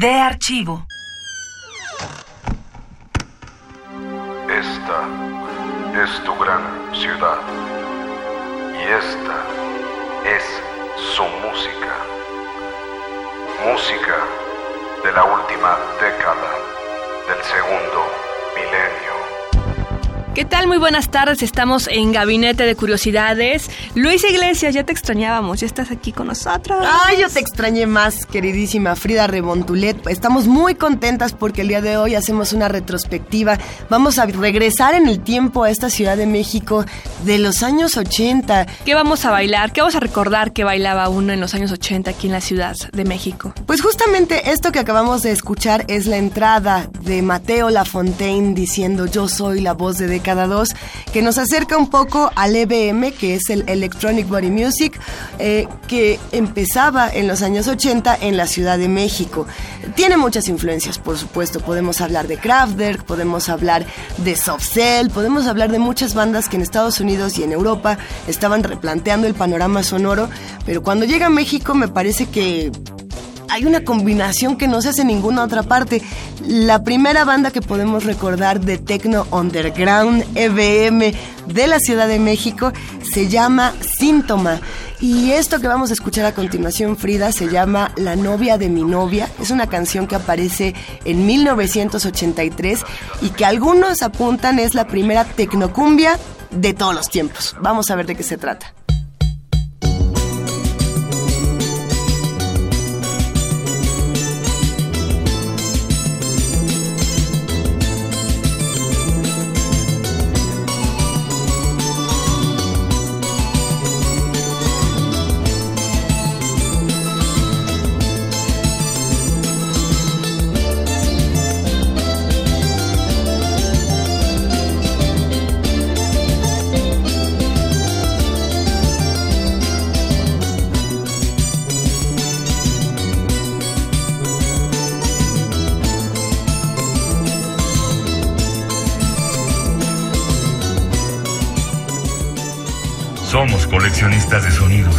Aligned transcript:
De 0.00 0.14
archivo. 0.14 0.86
Esta 4.48 4.98
es 6.02 6.24
tu 6.24 6.34
gran 6.38 6.62
ciudad. 6.94 7.40
Y 8.72 8.82
esta 9.02 9.36
es 10.24 10.42
su 11.14 11.22
música. 11.22 11.92
Música 13.66 14.16
de 15.04 15.12
la 15.12 15.24
última 15.24 15.76
década 16.00 16.50
del 17.28 17.44
segundo 17.44 18.00
milenio. 18.54 19.09
¿Qué 20.32 20.44
tal? 20.44 20.68
Muy 20.68 20.78
buenas 20.78 21.10
tardes. 21.10 21.42
Estamos 21.42 21.88
en 21.88 22.12
Gabinete 22.12 22.62
de 22.62 22.76
Curiosidades. 22.76 23.68
Luis 23.96 24.22
Iglesias, 24.22 24.72
ya 24.72 24.84
te 24.84 24.92
extrañábamos. 24.92 25.58
Ya 25.58 25.66
estás 25.66 25.90
aquí 25.90 26.12
con 26.12 26.28
nosotros. 26.28 26.86
Ay, 27.04 27.18
yo 27.20 27.28
te 27.28 27.40
extrañé 27.40 27.86
más, 27.86 28.26
queridísima 28.26 28.94
Frida 28.94 29.26
Rebontulet. 29.26 30.06
Estamos 30.06 30.46
muy 30.46 30.76
contentas 30.76 31.32
porque 31.32 31.62
el 31.62 31.68
día 31.68 31.80
de 31.80 31.96
hoy 31.96 32.14
hacemos 32.14 32.52
una 32.52 32.68
retrospectiva. 32.68 33.58
Vamos 33.88 34.20
a 34.20 34.26
regresar 34.26 34.94
en 34.94 35.08
el 35.08 35.18
tiempo 35.20 35.64
a 35.64 35.70
esta 35.70 35.90
Ciudad 35.90 36.16
de 36.16 36.26
México 36.26 36.84
de 37.24 37.38
los 37.38 37.64
años 37.64 37.96
80. 37.96 38.66
¿Qué 38.84 38.94
vamos 38.94 39.24
a 39.24 39.32
bailar? 39.32 39.72
¿Qué 39.72 39.80
vamos 39.80 39.96
a 39.96 40.00
recordar 40.00 40.52
que 40.52 40.62
bailaba 40.62 41.08
uno 41.08 41.32
en 41.32 41.40
los 41.40 41.54
años 41.54 41.72
80 41.72 42.08
aquí 42.08 42.28
en 42.28 42.34
la 42.34 42.40
Ciudad 42.40 42.76
de 42.92 43.04
México? 43.04 43.52
Pues 43.66 43.82
justamente 43.82 44.52
esto 44.52 44.70
que 44.70 44.78
acabamos 44.78 45.22
de 45.22 45.32
escuchar 45.32 45.84
es 45.88 46.06
la 46.06 46.18
entrada 46.18 46.88
de 47.00 47.20
Mateo 47.20 47.68
Lafontaine 47.68 48.54
diciendo 48.54 49.06
yo 49.06 49.26
soy 49.26 49.60
la 49.60 49.72
voz 49.72 49.98
de 49.98 50.19
década 50.20 50.46
2, 50.46 50.74
que 51.12 51.22
nos 51.22 51.38
acerca 51.38 51.78
un 51.78 51.88
poco 51.88 52.30
al 52.36 52.54
EBM, 52.54 53.12
que 53.12 53.34
es 53.34 53.48
el 53.48 53.64
Electronic 53.66 54.28
Body 54.28 54.50
Music, 54.50 55.00
eh, 55.38 55.66
que 55.88 56.20
empezaba 56.30 57.08
en 57.08 57.26
los 57.26 57.40
años 57.42 57.66
80 57.66 58.18
en 58.20 58.36
la 58.36 58.46
Ciudad 58.46 58.78
de 58.78 58.88
México. 58.88 59.46
Tiene 59.94 60.18
muchas 60.18 60.48
influencias, 60.48 60.98
por 60.98 61.16
supuesto. 61.16 61.60
Podemos 61.60 62.02
hablar 62.02 62.28
de 62.28 62.36
Kraftwerk, 62.36 63.04
podemos 63.04 63.48
hablar 63.48 63.86
de 64.18 64.36
Soft 64.36 64.74
Cell, 64.74 65.08
podemos 65.08 65.46
hablar 65.46 65.70
de 65.70 65.78
muchas 65.78 66.14
bandas 66.14 66.48
que 66.48 66.56
en 66.56 66.62
Estados 66.62 67.00
Unidos 67.00 67.38
y 67.38 67.42
en 67.42 67.52
Europa 67.52 67.96
estaban 68.28 68.62
replanteando 68.62 69.26
el 69.26 69.34
panorama 69.34 69.82
sonoro, 69.82 70.28
pero 70.66 70.82
cuando 70.82 71.06
llega 71.06 71.26
a 71.26 71.30
México 71.30 71.74
me 71.74 71.88
parece 71.88 72.26
que 72.26 72.70
hay 73.50 73.66
una 73.66 73.84
combinación 73.84 74.56
que 74.56 74.68
no 74.68 74.80
se 74.80 74.90
hace 74.90 75.02
en 75.02 75.08
ninguna 75.08 75.42
otra 75.42 75.62
parte. 75.62 76.02
La 76.46 76.82
primera 76.82 77.24
banda 77.24 77.50
que 77.50 77.60
podemos 77.60 78.04
recordar 78.04 78.60
de 78.60 78.78
Tecno 78.78 79.26
Underground 79.30 80.24
EBM 80.34 81.12
de 81.46 81.66
la 81.66 81.78
Ciudad 81.80 82.08
de 82.08 82.18
México 82.18 82.72
se 83.02 83.28
llama 83.28 83.74
Síntoma. 83.98 84.60
Y 85.00 85.32
esto 85.32 85.60
que 85.60 85.68
vamos 85.68 85.90
a 85.90 85.94
escuchar 85.94 86.26
a 86.26 86.34
continuación, 86.34 86.96
Frida, 86.96 87.32
se 87.32 87.48
llama 87.48 87.90
La 87.96 88.16
novia 88.16 88.58
de 88.58 88.68
mi 88.68 88.84
novia. 88.84 89.28
Es 89.40 89.50
una 89.50 89.66
canción 89.66 90.06
que 90.06 90.14
aparece 90.14 90.74
en 91.04 91.26
1983 91.26 92.84
y 93.22 93.30
que 93.30 93.44
algunos 93.44 94.02
apuntan 94.02 94.58
es 94.58 94.74
la 94.74 94.86
primera 94.86 95.24
tecnocumbia 95.24 96.18
de 96.50 96.74
todos 96.74 96.94
los 96.94 97.08
tiempos. 97.08 97.56
Vamos 97.60 97.90
a 97.90 97.96
ver 97.96 98.06
de 98.06 98.16
qué 98.16 98.22
se 98.22 98.36
trata. 98.36 98.74
Somos 143.40 143.66
coleccionistas 143.66 144.44
de 144.44 144.50
sonidos. 144.50 144.94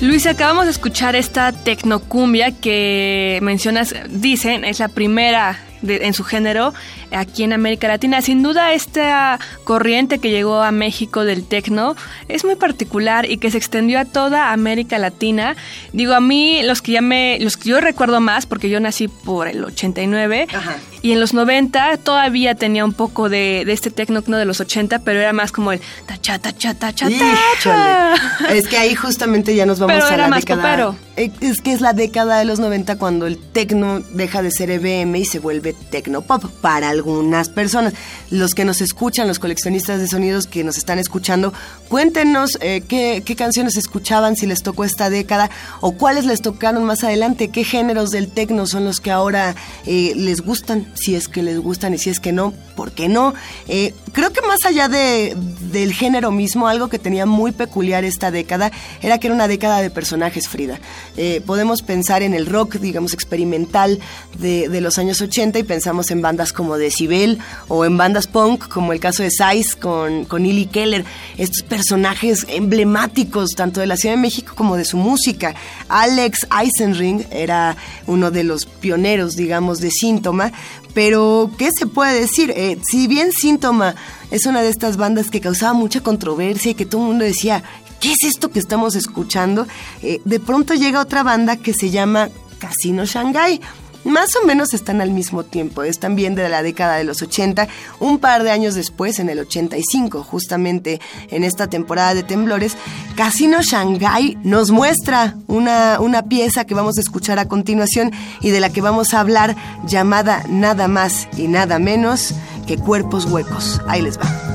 Luis, 0.00 0.26
acabamos 0.26 0.64
de 0.64 0.70
escuchar 0.70 1.16
esta 1.16 1.52
tecnocumbia 1.52 2.52
que 2.52 3.40
mencionas, 3.42 3.94
dicen, 4.08 4.64
es 4.64 4.78
la 4.78 4.88
primera 4.88 5.58
en 5.86 6.14
su 6.14 6.24
género 6.24 6.72
aquí 7.12 7.42
en 7.44 7.52
América 7.52 7.88
Latina. 7.88 8.20
Sin 8.22 8.42
duda 8.42 8.72
esta 8.72 9.38
corriente 9.64 10.18
que 10.18 10.30
llegó 10.30 10.62
a 10.62 10.70
México 10.72 11.24
del 11.24 11.44
tecno 11.46 11.96
es 12.28 12.44
muy 12.44 12.56
particular 12.56 13.30
y 13.30 13.38
que 13.38 13.50
se 13.50 13.58
extendió 13.58 13.98
a 14.00 14.04
toda 14.04 14.52
América 14.52 14.98
Latina. 14.98 15.56
Digo, 15.92 16.14
a 16.14 16.20
mí 16.20 16.60
los 16.62 16.82
que 16.82 16.92
ya 16.92 17.00
me, 17.00 17.38
los 17.40 17.56
que 17.56 17.70
yo 17.70 17.80
recuerdo 17.80 18.20
más, 18.20 18.46
porque 18.46 18.68
yo 18.70 18.80
nací 18.80 19.08
por 19.08 19.48
el 19.48 19.64
89 19.64 20.46
Ajá. 20.54 20.76
y 21.02 21.12
en 21.12 21.20
los 21.20 21.34
90 21.34 21.96
todavía 21.98 22.54
tenía 22.54 22.84
un 22.84 22.92
poco 22.92 23.28
de, 23.28 23.62
de 23.66 23.72
este 23.72 23.90
tecno 23.90 24.20
de 24.22 24.44
los 24.44 24.60
80, 24.60 25.00
pero 25.00 25.20
era 25.20 25.32
más 25.32 25.52
como 25.52 25.72
el 25.72 25.80
tacha, 26.06 26.38
tacha, 26.38 26.74
tacha, 26.74 27.08
tacha. 27.08 28.14
Es 28.50 28.68
que 28.68 28.76
ahí 28.78 28.94
justamente 28.94 29.54
ya 29.54 29.66
nos 29.66 29.78
vamos 29.78 29.94
Pero 29.96 30.06
a 30.06 30.14
era 30.14 30.22
la 30.24 30.28
más 30.28 30.40
década. 30.44 30.62
popero. 30.62 30.96
Eh, 31.16 31.30
Es 31.40 31.60
que 31.60 31.72
es 31.72 31.80
la 31.80 31.92
década 31.92 32.38
de 32.38 32.44
los 32.44 32.58
90 32.60 32.96
cuando 32.98 33.26
el 33.26 33.38
tecno 33.38 34.00
deja 34.12 34.42
de 34.42 34.50
ser 34.50 34.70
EBM 34.70 35.16
y 35.16 35.24
se 35.24 35.38
vuelve 35.38 35.72
tecno 35.90 36.22
pop 36.22 36.44
para 36.60 36.88
algunas 36.98 37.48
personas. 37.48 37.94
Los 38.30 38.54
que 38.54 38.64
nos 38.64 38.80
escuchan, 38.80 39.26
los 39.26 39.38
coleccionistas 39.38 40.00
de 40.00 40.08
sonidos 40.08 40.46
que 40.46 40.64
nos 40.64 40.76
están 40.76 40.98
escuchando, 40.98 41.52
cuéntenos 41.88 42.58
eh, 42.60 42.82
qué, 42.86 43.22
qué 43.24 43.36
canciones 43.36 43.76
escuchaban, 43.76 44.36
si 44.36 44.46
les 44.46 44.62
tocó 44.62 44.84
esta 44.84 45.10
década 45.10 45.50
o 45.80 45.92
cuáles 45.92 46.24
les 46.24 46.42
tocaron 46.42 46.84
más 46.84 47.04
adelante, 47.04 47.48
qué 47.48 47.64
géneros 47.64 48.10
del 48.10 48.28
tecno 48.28 48.66
son 48.66 48.84
los 48.84 49.00
que 49.00 49.10
ahora 49.10 49.54
eh, 49.86 50.12
les 50.16 50.40
gustan, 50.40 50.86
si 50.94 51.14
es 51.14 51.28
que 51.28 51.42
les 51.42 51.58
gustan 51.58 51.94
y 51.94 51.98
si 51.98 52.10
es 52.10 52.20
que 52.20 52.32
no, 52.32 52.52
¿por 52.76 52.92
qué 52.92 53.08
no? 53.08 53.34
Eh, 53.68 53.94
creo 54.12 54.32
que 54.32 54.40
más 54.42 54.64
allá 54.64 54.88
de, 54.88 55.36
del 55.72 55.92
género 55.92 56.30
mismo, 56.30 56.68
algo 56.68 56.88
que 56.88 56.98
tenía 56.98 57.26
muy 57.26 57.52
peculiar 57.52 58.04
esta 58.04 58.30
década 58.30 58.70
era 59.02 59.18
que 59.18 59.28
era 59.28 59.34
una 59.34 59.48
década 59.48 59.80
de 59.80 59.90
personajes, 59.90 60.48
Frida. 60.48 60.80
Eh, 61.16 61.42
podemos 61.44 61.82
pensar 61.82 62.22
en 62.22 62.34
el 62.34 62.46
rock, 62.46 62.76
digamos, 62.76 63.12
experimental 63.12 63.98
de, 64.38 64.68
de 64.68 64.80
los 64.80 64.98
años 64.98 65.20
80 65.20 65.58
y 65.58 65.62
pensamos 65.62 66.10
en 66.10 66.22
bandas 66.22 66.52
como 66.52 66.76
Decibel 66.88 67.38
o 67.68 67.84
en 67.84 67.96
bandas 67.96 68.26
punk, 68.26 68.68
como 68.68 68.92
el 68.92 69.00
caso 69.00 69.22
de 69.22 69.30
Size 69.30 69.78
con, 69.78 70.24
con 70.24 70.44
Illy 70.44 70.66
Keller. 70.66 71.04
Estos 71.36 71.62
personajes 71.62 72.46
emblemáticos 72.48 73.50
tanto 73.50 73.80
de 73.80 73.86
la 73.86 73.96
Ciudad 73.96 74.14
de 74.14 74.20
México 74.20 74.54
como 74.56 74.76
de 74.76 74.84
su 74.84 74.96
música. 74.96 75.54
Alex 75.88 76.46
Eisenring 76.50 77.26
era 77.30 77.76
uno 78.06 78.30
de 78.30 78.44
los 78.44 78.66
pioneros, 78.66 79.36
digamos, 79.36 79.80
de 79.80 79.90
Síntoma. 79.90 80.52
Pero, 80.94 81.50
¿qué 81.58 81.70
se 81.76 81.86
puede 81.86 82.20
decir? 82.20 82.52
Eh, 82.56 82.78
si 82.90 83.06
bien 83.06 83.32
Síntoma 83.32 83.94
es 84.30 84.46
una 84.46 84.62
de 84.62 84.68
estas 84.68 84.96
bandas 84.96 85.30
que 85.30 85.40
causaba 85.40 85.72
mucha 85.72 86.00
controversia 86.00 86.72
y 86.72 86.74
que 86.74 86.86
todo 86.86 87.02
el 87.02 87.08
mundo 87.08 87.24
decía, 87.24 87.62
¿qué 88.00 88.12
es 88.12 88.24
esto 88.24 88.50
que 88.50 88.58
estamos 88.58 88.96
escuchando? 88.96 89.66
Eh, 90.02 90.20
de 90.24 90.40
pronto 90.40 90.74
llega 90.74 91.00
otra 91.00 91.22
banda 91.22 91.56
que 91.56 91.72
se 91.72 91.90
llama 91.90 92.30
Casino 92.58 93.04
Shanghai. 93.04 93.60
Más 94.04 94.34
o 94.36 94.46
menos 94.46 94.74
están 94.74 95.00
al 95.00 95.10
mismo 95.10 95.44
tiempo, 95.44 95.82
es 95.82 95.98
también 95.98 96.34
de 96.34 96.48
la 96.48 96.62
década 96.62 96.96
de 96.96 97.04
los 97.04 97.20
80, 97.22 97.68
un 98.00 98.18
par 98.18 98.42
de 98.42 98.50
años 98.50 98.74
después, 98.74 99.18
en 99.18 99.28
el 99.28 99.40
85, 99.40 100.22
justamente 100.22 101.00
en 101.30 101.44
esta 101.44 101.66
temporada 101.68 102.14
de 102.14 102.22
temblores, 102.22 102.76
Casino 103.16 103.62
Shanghai 103.62 104.38
nos 104.42 104.70
muestra 104.70 105.36
una, 105.46 106.00
una 106.00 106.22
pieza 106.22 106.64
que 106.64 106.74
vamos 106.74 106.96
a 106.98 107.00
escuchar 107.00 107.38
a 107.38 107.48
continuación 107.48 108.12
y 108.40 108.50
de 108.50 108.60
la 108.60 108.70
que 108.70 108.80
vamos 108.80 109.14
a 109.14 109.20
hablar 109.20 109.56
llamada 109.86 110.44
Nada 110.48 110.88
más 110.88 111.28
y 111.36 111.48
nada 111.48 111.78
menos 111.78 112.34
que 112.66 112.76
Cuerpos 112.76 113.24
Huecos. 113.26 113.80
Ahí 113.86 114.02
les 114.02 114.18
va. 114.18 114.47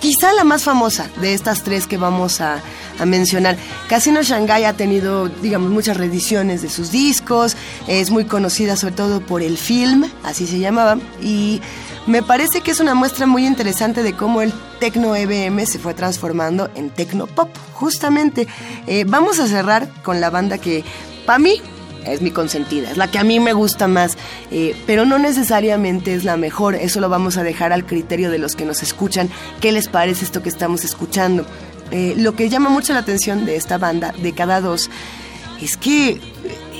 quizá 0.00 0.32
la 0.32 0.44
más 0.44 0.64
famosa 0.64 1.06
de 1.20 1.32
estas 1.32 1.62
tres 1.62 1.86
que 1.86 1.96
vamos 1.96 2.40
a 2.40 2.60
mencionar. 3.06 3.56
Casino 3.88 4.22
Shanghai 4.22 4.64
ha 4.64 4.74
tenido, 4.74 5.28
digamos, 5.28 5.70
muchas 5.70 5.96
reediciones 5.96 6.62
de 6.62 6.70
sus 6.70 6.90
discos, 6.90 7.56
es 7.86 8.10
muy 8.10 8.24
conocida 8.24 8.76
sobre 8.76 8.94
todo 8.94 9.20
por 9.20 9.42
el 9.42 9.56
film, 9.56 10.04
así 10.24 10.46
se 10.46 10.58
llamaba, 10.58 10.98
y 11.20 11.60
me 12.06 12.22
parece 12.22 12.60
que 12.60 12.72
es 12.72 12.80
una 12.80 12.94
muestra 12.94 13.26
muy 13.26 13.46
interesante 13.46 14.02
de 14.02 14.14
cómo 14.14 14.42
el 14.42 14.52
tecno 14.80 15.14
EBM 15.14 15.64
se 15.66 15.78
fue 15.78 15.94
transformando 15.94 16.70
en 16.74 16.90
tecno 16.90 17.26
pop, 17.26 17.48
justamente. 17.74 18.48
Eh, 18.86 19.04
vamos 19.06 19.38
a 19.38 19.46
cerrar 19.46 19.88
con 20.02 20.20
la 20.20 20.30
banda 20.30 20.58
que, 20.58 20.84
para 21.26 21.38
mí, 21.38 21.60
es 22.04 22.20
mi 22.20 22.32
consentida, 22.32 22.90
es 22.90 22.96
la 22.96 23.10
que 23.10 23.18
a 23.18 23.24
mí 23.24 23.38
me 23.38 23.52
gusta 23.52 23.86
más, 23.86 24.16
eh, 24.50 24.74
pero 24.86 25.06
no 25.06 25.18
necesariamente 25.18 26.14
es 26.14 26.24
la 26.24 26.36
mejor, 26.36 26.74
eso 26.74 27.00
lo 27.00 27.08
vamos 27.08 27.36
a 27.36 27.44
dejar 27.44 27.72
al 27.72 27.86
criterio 27.86 28.30
de 28.30 28.38
los 28.38 28.56
que 28.56 28.64
nos 28.64 28.82
escuchan, 28.82 29.30
qué 29.60 29.70
les 29.70 29.86
parece 29.86 30.24
esto 30.24 30.42
que 30.42 30.48
estamos 30.48 30.84
escuchando. 30.84 31.46
Eh, 31.92 32.14
lo 32.16 32.34
que 32.34 32.48
llama 32.48 32.70
mucho 32.70 32.92
la 32.94 33.00
atención 33.00 33.44
de 33.44 33.54
esta 33.56 33.78
banda, 33.78 34.12
de 34.20 34.32
cada 34.32 34.60
dos, 34.60 34.90
es 35.60 35.76
que 35.76 36.20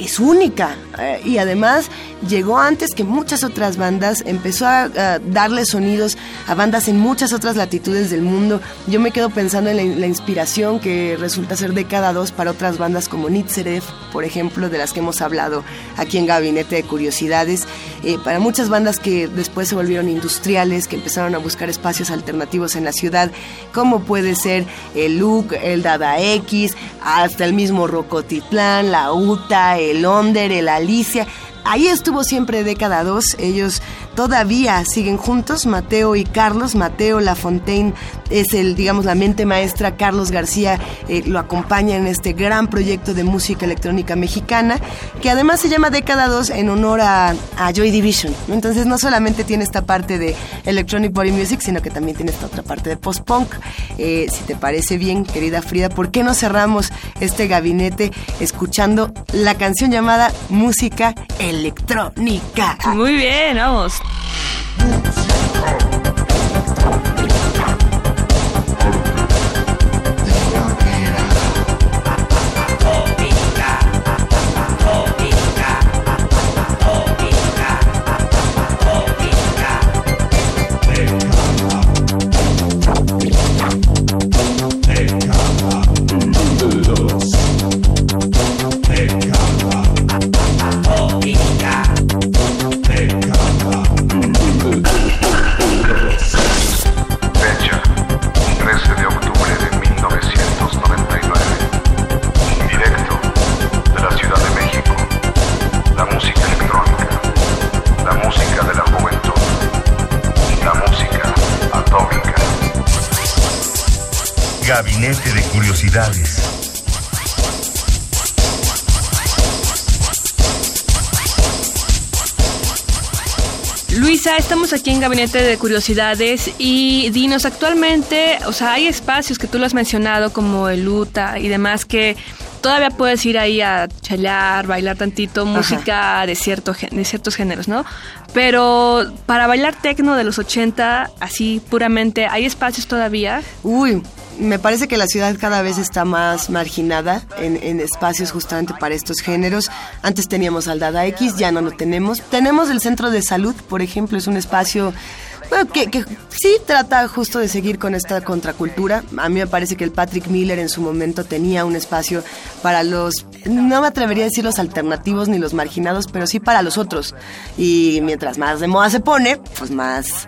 es 0.04 0.18
única 0.18 0.76
eh, 0.98 1.20
y 1.24 1.38
además 1.38 1.90
llegó 2.28 2.58
antes 2.58 2.90
que 2.94 3.04
muchas 3.04 3.44
otras 3.44 3.76
bandas, 3.76 4.22
empezó 4.26 4.66
a, 4.66 4.88
darle 5.18 5.64
sonidos 5.64 6.16
a 6.46 6.54
bandas 6.54 6.88
en 6.88 6.98
muchas 6.98 7.32
otras 7.32 7.56
latitudes 7.56 8.10
del 8.10 8.22
mundo. 8.22 8.60
Yo 8.86 9.00
me 9.00 9.10
quedo 9.10 9.30
pensando 9.30 9.70
en 9.70 10.00
la, 10.00 10.06
inspiración 10.06 10.78
que 10.78 11.16
resulta 11.18 11.56
ser 11.56 11.72
de 11.72 11.84
cada 11.84 12.12
dos 12.12 12.32
para 12.32 12.50
otras 12.50 12.78
bandas 12.78 13.08
como 13.08 13.30
Nitzerev, 13.30 13.82
por 14.12 14.24
ejemplo, 14.24 14.68
de 14.68 14.78
las 14.78 14.92
que 14.92 15.00
hemos 15.00 15.22
hablado 15.22 15.64
aquí 15.96 16.18
en 16.18 16.26
Gabinete 16.26 16.76
de 16.76 16.82
Curiosidades. 16.84 17.66
Eh, 18.02 18.18
para 18.22 18.40
muchas 18.40 18.68
bandas 18.68 18.98
que 18.98 19.28
después 19.28 19.68
se 19.68 19.74
volvieron 19.74 20.08
industriales, 20.08 20.88
que 20.88 20.96
empezaron 20.96 21.34
a 21.34 21.38
buscar 21.38 21.68
espacios 21.68 22.10
alternativos 22.10 22.74
en 22.74 22.84
la 22.84 22.92
ciudad, 22.92 23.30
como 23.72 24.00
puede 24.00 24.34
ser 24.34 24.64
el 24.94 25.18
Look, 25.18 25.54
el 25.62 25.82
Dada 25.82 26.20
X, 26.20 26.76
hasta 27.02 27.44
el 27.44 27.52
mismo 27.52 27.86
Rocotitlán, 27.86 28.90
la 28.90 29.12
UTA, 29.12 29.78
el 29.78 30.04
Onder, 30.04 30.50
el 30.50 30.68
Alicia. 30.68 31.26
Ahí 31.64 31.86
estuvo 31.86 32.24
siempre 32.24 32.64
década 32.64 33.04
2, 33.04 33.36
ellos 33.38 33.82
todavía 34.14 34.84
siguen 34.84 35.16
juntos, 35.16 35.66
Mateo 35.66 36.16
y 36.16 36.24
Carlos. 36.24 36.74
Mateo 36.74 37.20
Lafontaine 37.20 37.94
es 38.30 38.54
el, 38.54 38.74
digamos, 38.74 39.04
la 39.04 39.14
mente 39.14 39.46
maestra. 39.46 39.96
Carlos 39.96 40.30
García 40.30 40.78
eh, 41.08 41.22
lo 41.26 41.38
acompaña 41.38 41.96
en 41.96 42.06
este 42.06 42.32
gran 42.32 42.68
proyecto 42.68 43.14
de 43.14 43.24
música 43.24 43.64
electrónica 43.64 44.16
mexicana, 44.16 44.78
que 45.20 45.30
además 45.30 45.60
se 45.60 45.68
llama 45.68 45.90
Década 45.90 46.28
2 46.28 46.50
en 46.50 46.70
honor 46.70 47.00
a, 47.00 47.34
Joy 47.74 47.90
Division. 47.90 48.34
Entonces 48.48 48.86
no 48.86 48.98
solamente 48.98 49.44
tiene 49.44 49.64
esta 49.64 49.82
parte 49.82 50.18
de 50.18 50.34
Electronic 50.64 51.12
Body 51.12 51.30
Music, 51.30 51.60
sino 51.60 51.80
que 51.80 51.90
también 51.90 52.16
tiene 52.16 52.32
esta 52.32 52.46
otra 52.46 52.62
parte 52.62 52.90
de 52.90 52.96
post-punk. 52.96 53.48
Eh, 53.98 54.26
si 54.30 54.42
te 54.44 54.56
parece 54.56 54.98
bien, 54.98 55.24
querida 55.24 55.62
Frida, 55.62 55.88
¿por 55.88 56.10
qué 56.10 56.22
no 56.22 56.34
cerramos 56.34 56.92
este 57.20 57.46
gabinete 57.46 58.12
escuchando 58.40 59.12
la 59.32 59.54
canción 59.54 59.90
llamada 59.90 60.32
Música 60.48 61.14
Electrónica? 61.38 62.78
Muy 62.94 63.14
bien, 63.14 63.56
vamos. 63.56 64.01
Musica 64.78 65.82
Gabinete 115.02 115.32
de 115.32 115.42
Curiosidades. 115.48 116.42
Luisa, 123.98 124.36
estamos 124.36 124.72
aquí 124.72 124.90
en 124.90 125.00
Gabinete 125.00 125.42
de 125.42 125.58
Curiosidades 125.58 126.52
y 126.58 127.10
dinos 127.10 127.46
actualmente, 127.46 128.38
o 128.46 128.52
sea, 128.52 128.74
hay 128.74 128.86
espacios 128.86 129.40
que 129.40 129.48
tú 129.48 129.58
lo 129.58 129.66
has 129.66 129.74
mencionado 129.74 130.32
como 130.32 130.68
el 130.68 130.86
UTA 130.86 131.40
y 131.40 131.48
demás 131.48 131.84
que 131.84 132.16
todavía 132.60 132.90
puedes 132.90 133.26
ir 133.26 133.40
ahí 133.40 133.60
a 133.60 133.88
chalear, 134.02 134.68
bailar 134.68 134.96
tantito, 134.96 135.44
música 135.44 136.24
de, 136.26 136.36
cierto, 136.36 136.76
de 136.92 137.04
ciertos 137.04 137.34
géneros, 137.34 137.66
¿no? 137.66 137.84
Pero 138.32 139.12
para 139.26 139.48
bailar 139.48 139.74
tecno 139.74 140.14
de 140.14 140.22
los 140.22 140.38
80, 140.38 141.10
así 141.18 141.60
puramente, 141.70 142.28
¿hay 142.28 142.44
espacios 142.44 142.86
todavía? 142.86 143.42
Uy, 143.64 144.00
me 144.38 144.58
parece 144.58 144.88
que 144.88 144.96
la 144.96 145.06
ciudad 145.06 145.36
cada 145.38 145.62
vez 145.62 145.78
está 145.78 146.04
más 146.04 146.50
marginada 146.50 147.22
en, 147.38 147.80
espacios 147.80 148.32
justamente 148.32 148.74
para 148.78 148.94
estos 148.94 149.20
géneros. 149.20 149.70
Antes 150.02 150.28
teníamos 150.28 150.68
al 150.68 150.78
Dada 150.78 151.06
X, 151.06 151.36
ya 151.36 151.52
no 151.52 151.60
lo 151.60 151.72
tenemos. 151.72 152.20
Tenemos 152.22 152.70
el 152.70 152.80
centro 152.80 153.10
de 153.10 153.22
salud, 153.22 153.54
por 153.68 153.82
ejemplo, 153.82 154.18
es 154.18 154.26
un 154.26 154.36
espacio 154.36 154.92
que, 155.72 156.04
sí 156.30 156.56
trata 156.66 157.06
justo 157.08 157.38
de 157.38 157.48
seguir 157.48 157.78
con 157.78 157.94
esta 157.94 158.20
contracultura. 158.22 159.04
A 159.18 159.28
mí 159.28 159.40
me 159.40 159.46
parece 159.46 159.76
que 159.76 159.84
el 159.84 159.92
Patrick 159.92 160.28
Miller 160.28 160.58
en 160.58 160.68
su 160.68 160.80
momento 160.80 161.24
tenía 161.24 161.64
un 161.64 161.76
espacio 161.76 162.22
para 162.62 162.82
los, 162.82 163.26
no 163.44 163.80
me 163.80 163.86
atrevería 163.86 164.24
a 164.24 164.28
decir 164.28 164.44
los 164.44 164.58
alternativos 164.58 165.28
ni 165.28 165.38
los 165.38 165.54
marginados, 165.54 166.06
pero 166.08 166.26
sí 166.26 166.40
para 166.40 166.62
los 166.62 166.78
otros. 166.78 167.14
Y 167.58 168.00
mientras 168.02 168.38
más 168.38 168.60
de 168.60 168.68
moda 168.68 168.90
se 168.90 169.00
pone, 169.00 169.38
pues 169.58 169.70
más 169.70 170.26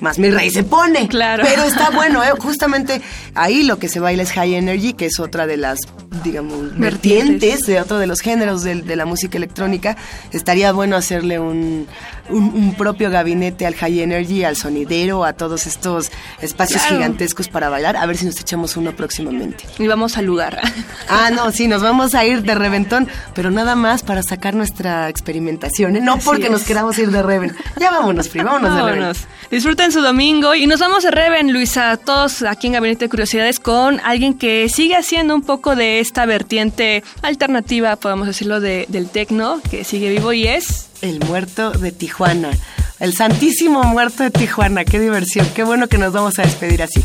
más 0.00 0.18
mi 0.18 0.30
rey 0.30 0.50
se 0.50 0.62
pone. 0.62 1.08
Claro. 1.08 1.44
Pero 1.46 1.64
está 1.64 1.90
bueno, 1.94 2.22
¿eh? 2.22 2.30
justamente 2.38 3.00
ahí 3.34 3.62
lo 3.62 3.78
que 3.78 3.88
se 3.88 4.00
baila 4.00 4.22
es 4.22 4.32
High 4.32 4.54
Energy, 4.54 4.92
que 4.92 5.06
es 5.06 5.20
otra 5.20 5.46
de 5.46 5.56
las, 5.56 5.78
digamos, 6.24 6.76
vertientes, 6.78 7.66
de 7.66 7.80
otro 7.80 7.98
de 7.98 8.06
los 8.06 8.20
géneros 8.20 8.62
de, 8.62 8.82
de, 8.82 8.96
la 8.96 9.06
música 9.06 9.38
electrónica. 9.38 9.96
Estaría 10.32 10.72
bueno 10.72 10.96
hacerle 10.96 11.38
un, 11.38 11.86
un, 12.28 12.74
propio 12.74 13.10
gabinete 13.10 13.66
al 13.66 13.74
High 13.74 14.00
Energy, 14.00 14.44
al 14.44 14.56
sonidero, 14.56 15.24
a 15.24 15.32
todos 15.32 15.66
estos 15.66 16.10
espacios 16.40 16.82
gigantescos 16.82 17.48
para 17.48 17.68
bailar. 17.68 17.96
A 17.96 18.06
ver 18.06 18.16
si 18.16 18.26
nos 18.26 18.38
echamos 18.40 18.76
uno 18.76 18.94
próximamente. 18.94 19.64
Y 19.78 19.86
vamos 19.86 20.16
al 20.16 20.26
lugar. 20.26 20.60
Ah, 21.08 21.30
no, 21.30 21.52
sí, 21.52 21.68
nos 21.68 21.82
vamos 21.82 22.14
a 22.14 22.24
ir 22.24 22.42
de 22.42 22.54
reventón, 22.54 23.08
pero 23.34 23.50
nada 23.50 23.76
más 23.76 24.02
para 24.02 24.22
sacar 24.22 24.54
nuestra 24.54 25.08
experimentación, 25.08 25.96
¿eh? 25.96 26.00
No 26.00 26.18
porque 26.18 26.50
nos 26.50 26.64
queramos 26.64 26.98
ir 26.98 27.10
de 27.10 27.22
reven. 27.22 27.56
Ya 27.78 27.90
vámonos, 27.90 28.28
Free, 28.28 28.42
vámonos, 28.42 28.74
de 28.74 28.82
reven. 28.82 29.16
Disfruten 29.50 29.85
su 29.92 30.00
domingo 30.00 30.54
y 30.54 30.66
nos 30.66 30.80
vamos 30.80 31.04
de 31.04 31.10
reven, 31.10 31.52
Luisa, 31.52 31.96
todos 31.96 32.42
aquí 32.42 32.66
en 32.66 32.72
Gabinete 32.72 33.04
de 33.04 33.08
Curiosidades 33.08 33.60
con 33.60 34.00
alguien 34.00 34.34
que 34.34 34.68
sigue 34.68 34.96
haciendo 34.96 35.34
un 35.34 35.42
poco 35.42 35.76
de 35.76 36.00
esta 36.00 36.26
vertiente 36.26 37.04
alternativa, 37.22 37.94
podemos 37.96 38.26
decirlo, 38.26 38.60
de, 38.60 38.86
del 38.88 39.08
tecno, 39.08 39.60
que 39.70 39.84
sigue 39.84 40.10
vivo 40.10 40.32
y 40.32 40.48
es... 40.48 40.88
El 41.02 41.20
muerto 41.20 41.70
de 41.70 41.92
Tijuana. 41.92 42.50
El 42.98 43.14
santísimo 43.14 43.84
muerto 43.84 44.22
de 44.22 44.30
Tijuana. 44.30 44.84
Qué 44.84 44.98
diversión. 44.98 45.46
Qué 45.54 45.62
bueno 45.62 45.86
que 45.86 45.98
nos 45.98 46.12
vamos 46.12 46.38
a 46.38 46.42
despedir 46.42 46.82
así. 46.82 47.04